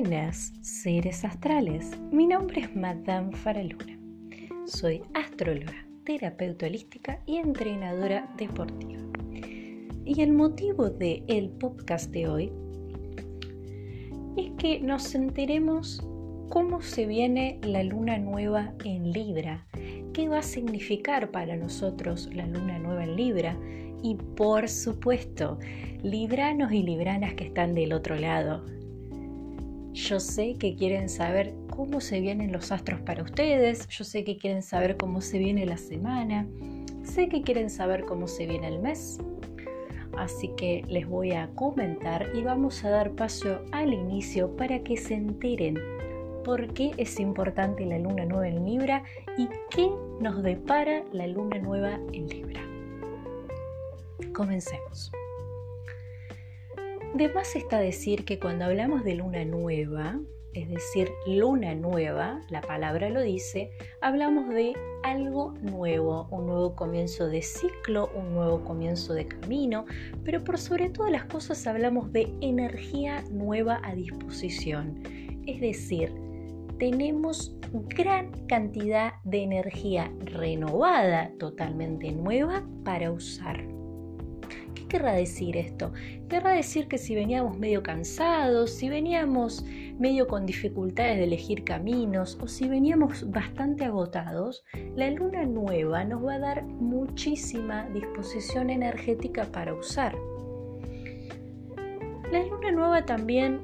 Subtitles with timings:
[0.00, 1.90] Buenas, seres astrales.
[2.10, 4.00] Mi nombre es Madame Faraluna.
[4.64, 5.74] Soy astróloga,
[6.04, 8.98] terapeuta holística y entrenadora deportiva.
[10.06, 12.52] Y el motivo del el podcast de hoy
[14.38, 16.02] es que nos enteremos
[16.48, 19.66] cómo se viene la luna nueva en Libra,
[20.14, 23.54] qué va a significar para nosotros la luna nueva en Libra
[24.02, 25.58] y por supuesto,
[26.02, 28.64] libranos y libranas que están del otro lado,
[30.08, 34.38] yo sé que quieren saber cómo se vienen los astros para ustedes, yo sé que
[34.38, 36.46] quieren saber cómo se viene la semana,
[37.02, 39.18] sé que quieren saber cómo se viene el mes.
[40.16, 44.96] Así que les voy a comentar y vamos a dar paso al inicio para que
[44.96, 45.78] se enteren
[46.44, 49.04] por qué es importante la luna nueva en Libra
[49.36, 49.90] y qué
[50.20, 52.60] nos depara la luna nueva en Libra.
[54.32, 55.12] Comencemos.
[57.14, 60.20] De más está decir que cuando hablamos de luna nueva,
[60.54, 67.26] es decir, luna nueva, la palabra lo dice, hablamos de algo nuevo, un nuevo comienzo
[67.26, 69.86] de ciclo, un nuevo comienzo de camino,
[70.24, 75.02] pero por sobre todas las cosas hablamos de energía nueva a disposición.
[75.46, 76.14] Es decir,
[76.78, 83.79] tenemos gran cantidad de energía renovada, totalmente nueva, para usar
[84.90, 85.92] querrá decir esto?
[86.28, 89.64] Querrá decir que si veníamos medio cansados, si veníamos
[89.98, 94.64] medio con dificultades de elegir caminos o si veníamos bastante agotados,
[94.96, 100.14] la luna nueva nos va a dar muchísima disposición energética para usar.
[102.32, 103.60] La luna nueva también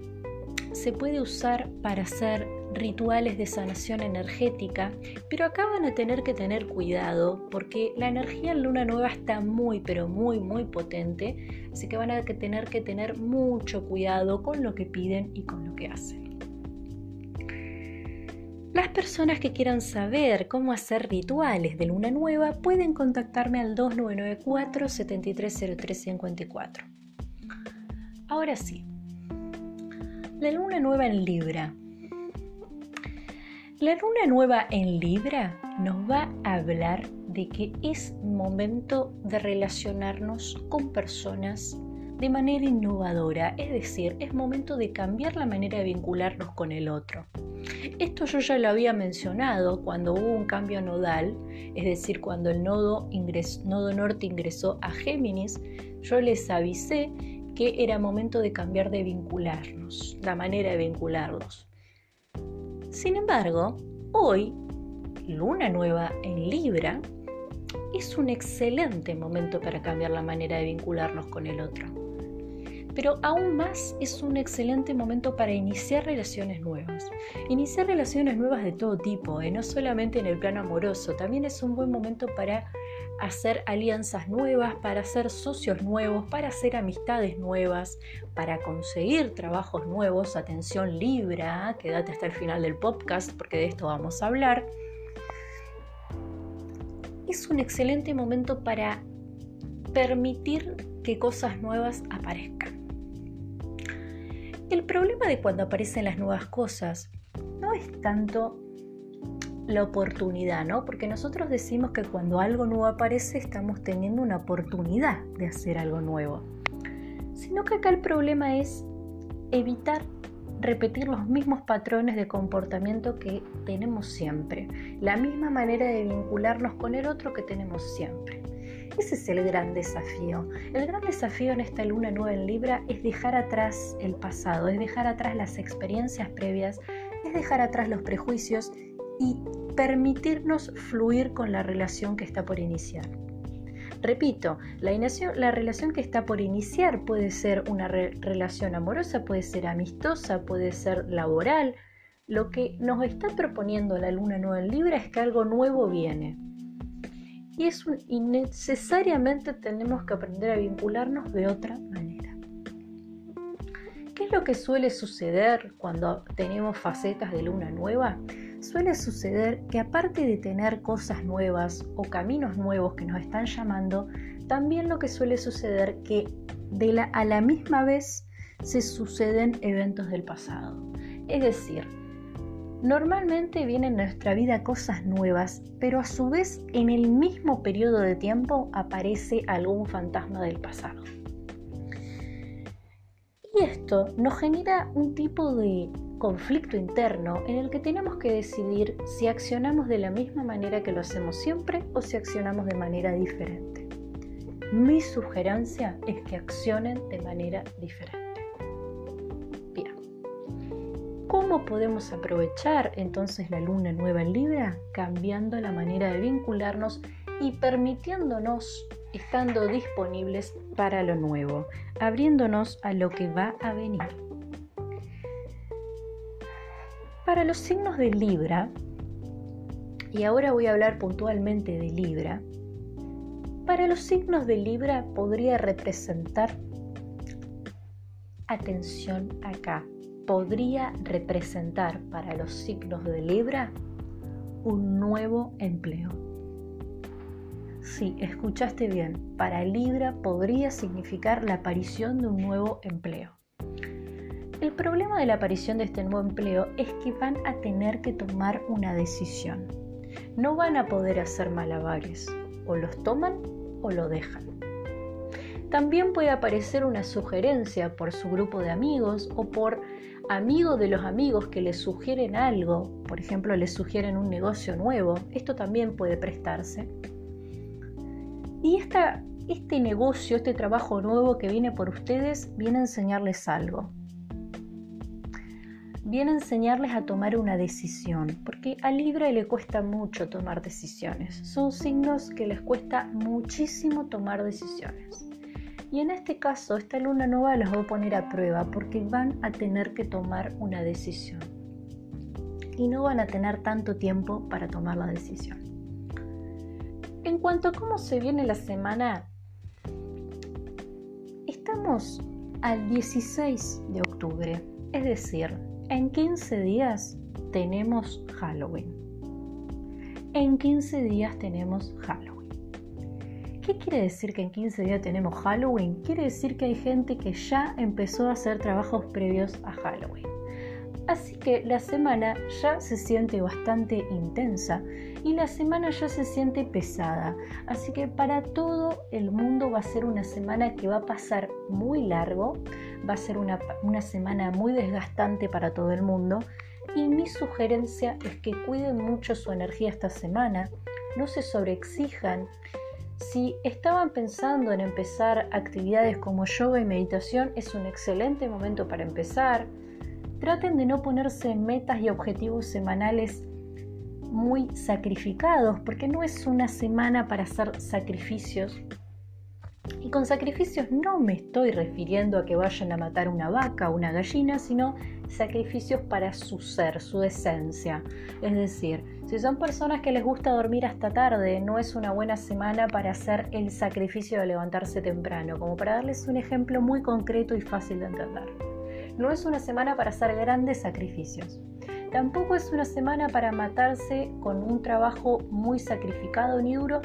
[0.72, 4.92] se puede usar para hacer rituales de sanación energética,
[5.28, 9.40] pero acá van a tener que tener cuidado porque la energía en luna nueva está
[9.40, 14.62] muy, pero muy, muy potente, así que van a tener que tener mucho cuidado con
[14.62, 16.26] lo que piden y con lo que hacen.
[18.72, 24.88] Las personas que quieran saber cómo hacer rituales de luna nueva pueden contactarme al 2994
[24.88, 26.84] 730354.
[28.28, 28.84] Ahora sí,
[30.38, 31.74] la luna nueva en Libra
[33.80, 40.56] la luna nueva en Libra nos va a hablar de que es momento de relacionarnos
[40.70, 41.78] con personas
[42.16, 46.88] de manera innovadora, es decir, es momento de cambiar la manera de vincularnos con el
[46.88, 47.26] otro.
[47.98, 51.36] Esto yo ya lo había mencionado cuando hubo un cambio nodal,
[51.74, 53.10] es decir, cuando el nodo,
[53.66, 55.60] nodo norte ingresó a Géminis,
[56.00, 57.10] yo les avisé
[57.54, 61.66] que era momento de cambiar de vincularnos, la manera de vincularlos.
[62.96, 63.76] Sin embargo,
[64.12, 64.54] hoy,
[65.28, 66.98] luna nueva en Libra,
[67.92, 71.86] es un excelente momento para cambiar la manera de vincularnos con el otro.
[72.96, 77.06] Pero aún más es un excelente momento para iniciar relaciones nuevas.
[77.50, 79.50] Iniciar relaciones nuevas de todo tipo, ¿eh?
[79.50, 82.72] no solamente en el plano amoroso, también es un buen momento para
[83.20, 87.98] hacer alianzas nuevas, para hacer socios nuevos, para hacer amistades nuevas,
[88.34, 90.34] para conseguir trabajos nuevos.
[90.34, 94.66] Atención Libra, quédate hasta el final del podcast porque de esto vamos a hablar.
[97.28, 99.02] Es un excelente momento para
[99.92, 102.85] permitir que cosas nuevas aparezcan.
[104.68, 107.08] El problema de cuando aparecen las nuevas cosas
[107.60, 108.58] no es tanto
[109.68, 110.84] la oportunidad, ¿no?
[110.84, 116.00] Porque nosotros decimos que cuando algo nuevo aparece estamos teniendo una oportunidad de hacer algo
[116.00, 116.42] nuevo.
[117.34, 118.84] Sino que acá el problema es
[119.52, 120.02] evitar
[120.60, 124.66] repetir los mismos patrones de comportamiento que tenemos siempre,
[125.00, 128.42] la misma manera de vincularnos con el otro que tenemos siempre.
[128.98, 130.48] Ese es el gran desafío.
[130.72, 134.78] El gran desafío en esta luna nueva en Libra es dejar atrás el pasado, es
[134.78, 136.80] dejar atrás las experiencias previas,
[137.24, 138.72] es dejar atrás los prejuicios
[139.20, 139.36] y
[139.76, 143.06] permitirnos fluir con la relación que está por iniciar.
[144.02, 150.42] Repito, la, relación que está por iniciar puede ser una relación amorosa, puede ser amistosa,
[150.42, 151.74] puede ser laboral.
[152.26, 156.36] Lo que nos está proponiendo la luna nueva en Libra es que algo nuevo viene.
[157.56, 162.36] Y, es y necesariamente tenemos que aprender a vincularnos de otra manera.
[164.14, 168.18] ¿Qué es lo que suele suceder cuando tenemos facetas de luna nueva?
[168.60, 174.08] suele suceder que aparte de tener cosas nuevas o caminos nuevos que nos están llamando,
[174.48, 176.28] también lo que suele suceder que
[176.70, 178.26] de la, a la misma vez
[178.62, 180.92] se suceden eventos del pasado.
[181.28, 181.86] Es decir,
[182.82, 188.00] normalmente vienen en nuestra vida cosas nuevas, pero a su vez en el mismo periodo
[188.00, 191.02] de tiempo aparece algún fantasma del pasado.
[193.58, 195.88] Y esto nos genera un tipo de
[196.18, 200.92] conflicto interno en el que tenemos que decidir si accionamos de la misma manera que
[200.92, 203.86] lo hacemos siempre o si accionamos de manera diferente.
[204.72, 208.25] Mi sugerencia es que accionen de manera diferente.
[211.28, 214.78] ¿Cómo podemos aprovechar entonces la luna nueva en Libra?
[214.92, 217.00] Cambiando la manera de vincularnos
[217.40, 221.66] y permitiéndonos estando disponibles para lo nuevo,
[221.98, 224.02] abriéndonos a lo que va a venir.
[227.24, 228.70] Para los signos de Libra,
[230.12, 232.40] y ahora voy a hablar puntualmente de Libra,
[233.66, 236.56] para los signos de Libra podría representar,
[238.46, 239.84] atención acá,
[240.26, 243.70] podría representar para los signos de Libra
[244.64, 246.10] un nuevo empleo.
[247.80, 253.30] Sí, escuchaste bien, para Libra podría significar la aparición de un nuevo empleo.
[254.60, 258.12] El problema de la aparición de este nuevo empleo es que van a tener que
[258.12, 259.68] tomar una decisión.
[260.36, 262.26] No van a poder hacer malabares.
[262.66, 263.42] O los toman
[263.82, 264.58] o lo dejan.
[265.70, 269.80] También puede aparecer una sugerencia por su grupo de amigos o por
[270.28, 275.14] amigos de los amigos que les sugieren algo, por ejemplo, les sugieren un negocio nuevo,
[275.32, 276.88] esto también puede prestarse.
[278.62, 283.90] Y este negocio, este trabajo nuevo que viene por ustedes, viene a enseñarles algo
[286.08, 291.36] viene a enseñarles a tomar una decisión, porque a Libra le cuesta mucho tomar decisiones.
[291.48, 295.28] Son signos que les cuesta muchísimo tomar decisiones.
[295.96, 299.38] Y en este caso, esta luna nueva los va a poner a prueba porque van
[299.40, 301.40] a tener que tomar una decisión.
[302.76, 305.56] Y no van a tener tanto tiempo para tomar la decisión.
[307.24, 309.24] En cuanto a cómo se viene la semana,
[311.46, 312.22] estamos
[312.60, 314.62] al 16 de octubre,
[314.92, 315.56] es decir,
[315.88, 317.16] en 15 días
[317.52, 318.94] tenemos Halloween.
[320.34, 322.35] En 15 días tenemos Halloween.
[323.66, 326.00] ¿Qué quiere decir que en 15 días tenemos Halloween?
[326.04, 330.24] Quiere decir que hay gente que ya empezó a hacer trabajos previos a Halloween.
[331.08, 334.84] Así que la semana ya se siente bastante intensa
[335.24, 337.34] y la semana ya se siente pesada.
[337.66, 341.48] Así que para todo el mundo va a ser una semana que va a pasar
[341.68, 342.62] muy largo,
[343.08, 343.58] va a ser una,
[344.00, 346.38] semana muy desgastante para todo el mundo.
[346.94, 350.70] Y mi sugerencia es que cuiden mucho su energía esta semana,
[351.16, 352.46] no se sobreexijan.
[353.18, 359.02] Si estaban pensando en empezar actividades como yoga y meditación, es un excelente momento para
[359.02, 359.66] empezar.
[360.38, 363.42] Traten de no ponerse metas y objetivos semanales
[364.22, 368.78] muy sacrificados, porque no es una semana para hacer sacrificios.
[370.02, 373.94] Y con sacrificios no me estoy refiriendo a que vayan a matar una vaca o
[373.94, 374.94] una gallina, sino
[375.28, 378.02] sacrificios para su ser, su esencia.
[378.42, 382.36] Es decir, si son personas que les gusta dormir hasta tarde, no es una buena
[382.36, 387.56] semana para hacer el sacrificio de levantarse temprano, como para darles un ejemplo muy concreto
[387.56, 388.44] y fácil de entender.
[389.18, 391.58] No es una semana para hacer grandes sacrificios.
[392.12, 397.02] Tampoco es una semana para matarse con un trabajo muy sacrificado ni duro.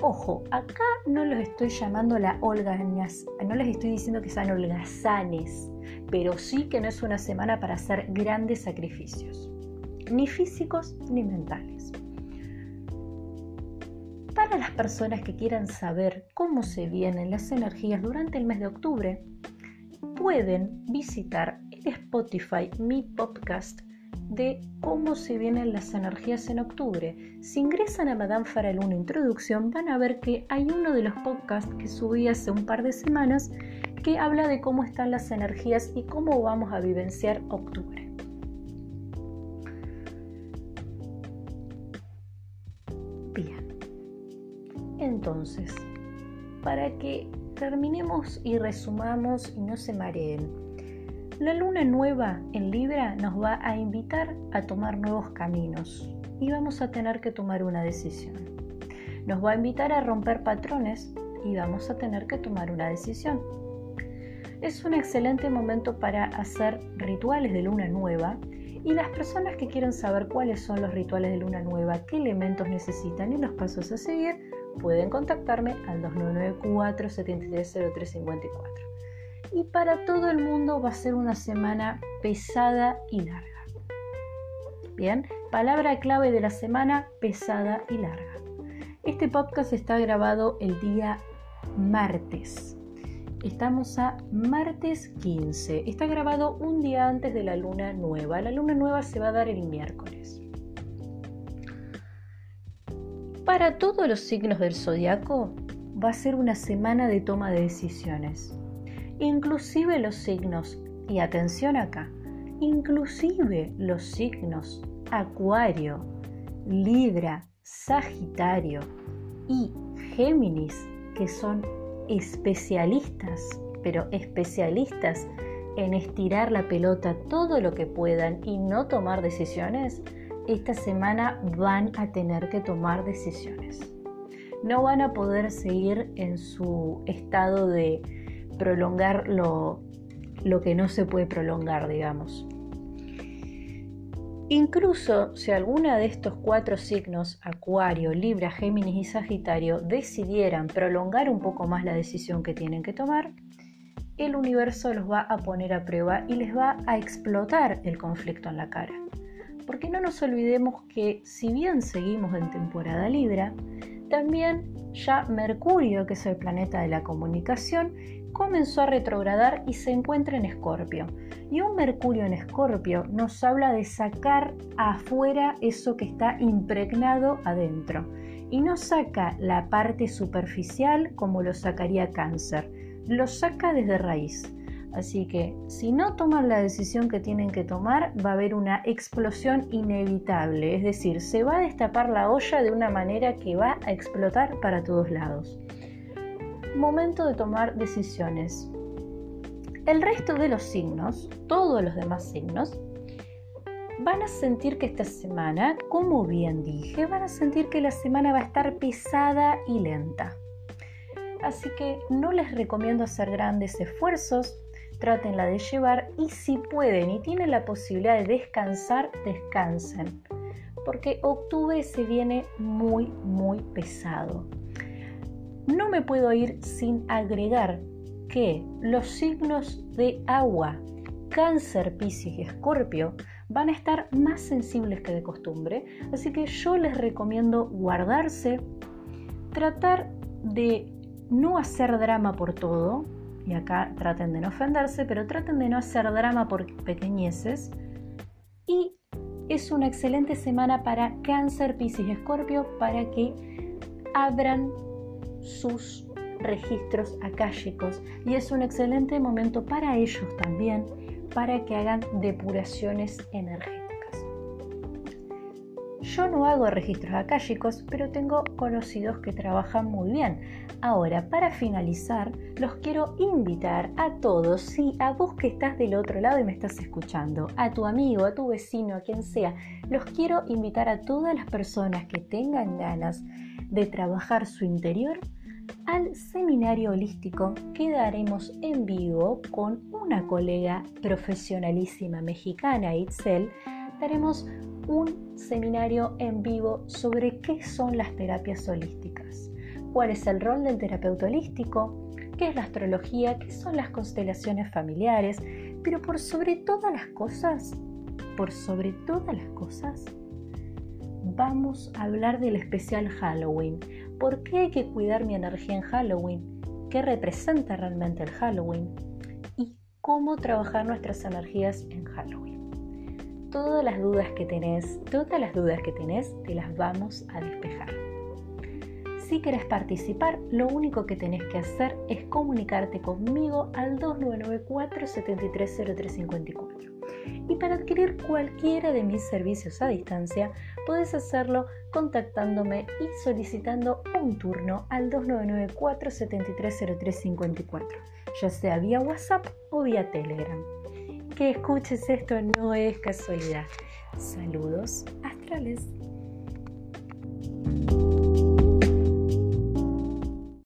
[0.00, 5.70] Ojo, acá no los estoy llamando la holgañas, no les estoy diciendo que sean holgazanes,
[6.10, 9.50] pero sí que no es una semana para hacer grandes sacrificios,
[10.10, 11.92] ni físicos ni mentales.
[14.34, 18.66] Para las personas que quieran saber cómo se vienen las energías durante el mes de
[18.66, 19.22] octubre,
[20.16, 23.80] pueden visitar en Spotify mi podcast
[24.28, 27.16] de cómo se vienen las energías en octubre.
[27.42, 31.14] Si ingresan a Madame Farah 1 Introducción, van a ver que hay uno de los
[31.24, 33.50] podcasts que subí hace un par de semanas
[34.04, 38.06] que habla de cómo están las energías y cómo vamos a vivenciar octubre.
[43.32, 43.78] Bien.
[44.98, 45.74] Entonces,
[46.62, 50.50] para que terminemos y resumamos y no se mareen.
[51.40, 56.82] La luna nueva en Libra nos va a invitar a tomar nuevos caminos y vamos
[56.82, 58.34] a tener que tomar una decisión.
[59.26, 61.10] Nos va a invitar a romper patrones
[61.42, 63.40] y vamos a tener que tomar una decisión.
[64.64, 69.92] Es un excelente momento para hacer rituales de luna nueva y las personas que quieren
[69.92, 73.98] saber cuáles son los rituales de luna nueva, qué elementos necesitan y los pasos a
[73.98, 78.72] seguir, pueden contactarme al 2994 730354.
[79.52, 83.66] Y para todo el mundo va a ser una semana pesada y larga.
[84.96, 88.40] Bien, palabra clave de la semana, pesada y larga.
[89.02, 91.18] Este podcast está grabado el día
[91.76, 92.78] martes
[93.44, 95.84] Estamos a martes 15.
[95.86, 98.40] Está grabado un día antes de la luna nueva.
[98.40, 100.40] La luna nueva se va a dar el miércoles.
[103.44, 105.54] Para todos los signos del zodiaco
[106.02, 108.58] va a ser una semana de toma de decisiones.
[109.18, 112.08] Inclusive los signos, y atención acá,
[112.60, 116.02] inclusive los signos Acuario,
[116.66, 118.80] Libra, Sagitario
[119.48, 119.70] y
[120.16, 125.26] Géminis, que son especialistas, pero especialistas
[125.76, 130.02] en estirar la pelota todo lo que puedan y no tomar decisiones,
[130.46, 133.80] esta semana van a tener que tomar decisiones.
[134.62, 138.00] No van a poder seguir en su estado de
[138.58, 139.80] prolongar lo,
[140.44, 142.46] lo que no se puede prolongar, digamos.
[144.50, 151.40] Incluso si alguna de estos cuatro signos, Acuario, Libra, Géminis y Sagitario, decidieran prolongar un
[151.40, 153.32] poco más la decisión que tienen que tomar,
[154.18, 158.50] el universo los va a poner a prueba y les va a explotar el conflicto
[158.50, 158.92] en la cara.
[159.66, 163.54] Porque no nos olvidemos que si bien seguimos en temporada Libra,
[164.10, 167.94] también ya Mercurio, que es el planeta de la comunicación,
[168.34, 171.06] comenzó a retrogradar y se encuentra en Escorpio.
[171.50, 178.04] Y un Mercurio en Escorpio nos habla de sacar afuera eso que está impregnado adentro.
[178.50, 182.70] Y no saca la parte superficial como lo sacaría cáncer,
[183.06, 184.52] lo saca desde raíz.
[184.92, 188.82] Así que si no toman la decisión que tienen que tomar, va a haber una
[188.84, 190.76] explosión inevitable.
[190.76, 194.58] Es decir, se va a destapar la olla de una manera que va a explotar
[194.60, 195.58] para todos lados
[196.74, 198.68] momento de tomar decisiones.
[199.86, 202.78] El resto de los signos, todos los demás signos,
[204.00, 208.32] van a sentir que esta semana, como bien dije, van a sentir que la semana
[208.32, 210.36] va a estar pesada y lenta.
[211.42, 214.58] Así que no les recomiendo hacer grandes esfuerzos,
[214.98, 220.22] trátenla de llevar y si pueden y tienen la posibilidad de descansar, descansen.
[220.84, 224.44] Porque octubre se viene muy, muy pesado
[225.66, 227.80] no me puedo ir sin agregar
[228.28, 230.76] que los signos de agua,
[231.28, 233.14] cáncer, piscis y escorpio,
[233.48, 238.60] van a estar más sensibles que de costumbre, así que yo les recomiendo guardarse,
[239.52, 240.10] tratar
[240.42, 240.92] de
[241.30, 243.04] no hacer drama por todo,
[243.46, 247.70] y acá traten de no ofenderse, pero traten de no hacer drama por pequeñeces,
[248.66, 248.96] y
[249.48, 253.34] es una excelente semana para cáncer, piscis y escorpio para que
[254.14, 254.70] abran
[255.44, 256.06] sus
[256.40, 260.84] registros akáshicos y es un excelente momento para ellos también
[261.34, 263.83] para que hagan depuraciones energéticas.
[266.14, 270.38] Yo no hago registros akáshicos, pero tengo conocidos que trabajan muy bien.
[270.80, 276.20] Ahora, para finalizar, los quiero invitar a todos, si a vos que estás del otro
[276.20, 279.56] lado y me estás escuchando, a tu amigo, a tu vecino, a quien sea,
[279.90, 283.20] los quiero invitar a todas las personas que tengan ganas
[283.70, 285.18] de trabajar su interior
[285.86, 293.50] al seminario holístico que daremos en vivo con una colega profesionalísima mexicana, Itzel.
[294.00, 294.46] Daremos
[294.86, 299.50] un seminario en vivo sobre qué son las terapias holísticas,
[299.92, 304.70] cuál es el rol del terapeuta holístico, qué es la astrología, qué son las constelaciones
[304.72, 305.38] familiares,
[305.82, 307.72] pero por sobre todas las cosas,
[308.36, 310.04] por sobre todas las cosas,
[311.24, 313.80] vamos a hablar del especial Halloween.
[314.18, 316.60] ¿Por qué hay que cuidar mi energía en Halloween?
[316.90, 318.94] ¿Qué representa realmente el Halloween?
[319.56, 322.53] ¿Y cómo trabajar nuestras energías en Halloween?
[323.54, 327.88] Todas las dudas que tenés, todas las dudas que tenés, te las vamos a despejar.
[329.28, 336.90] Si querés participar, lo único que tenés que hacer es comunicarte conmigo al 2994 730354
[337.48, 340.50] y para adquirir cualquiera de mis servicios a distancia
[340.84, 347.86] puedes hacerlo contactándome y solicitando un turno al 299-473-0354,
[348.42, 350.83] ya sea vía WhatsApp o vía Telegram.
[351.36, 353.64] Que escuches esto no es casualidad.
[354.16, 355.80] Saludos astrales.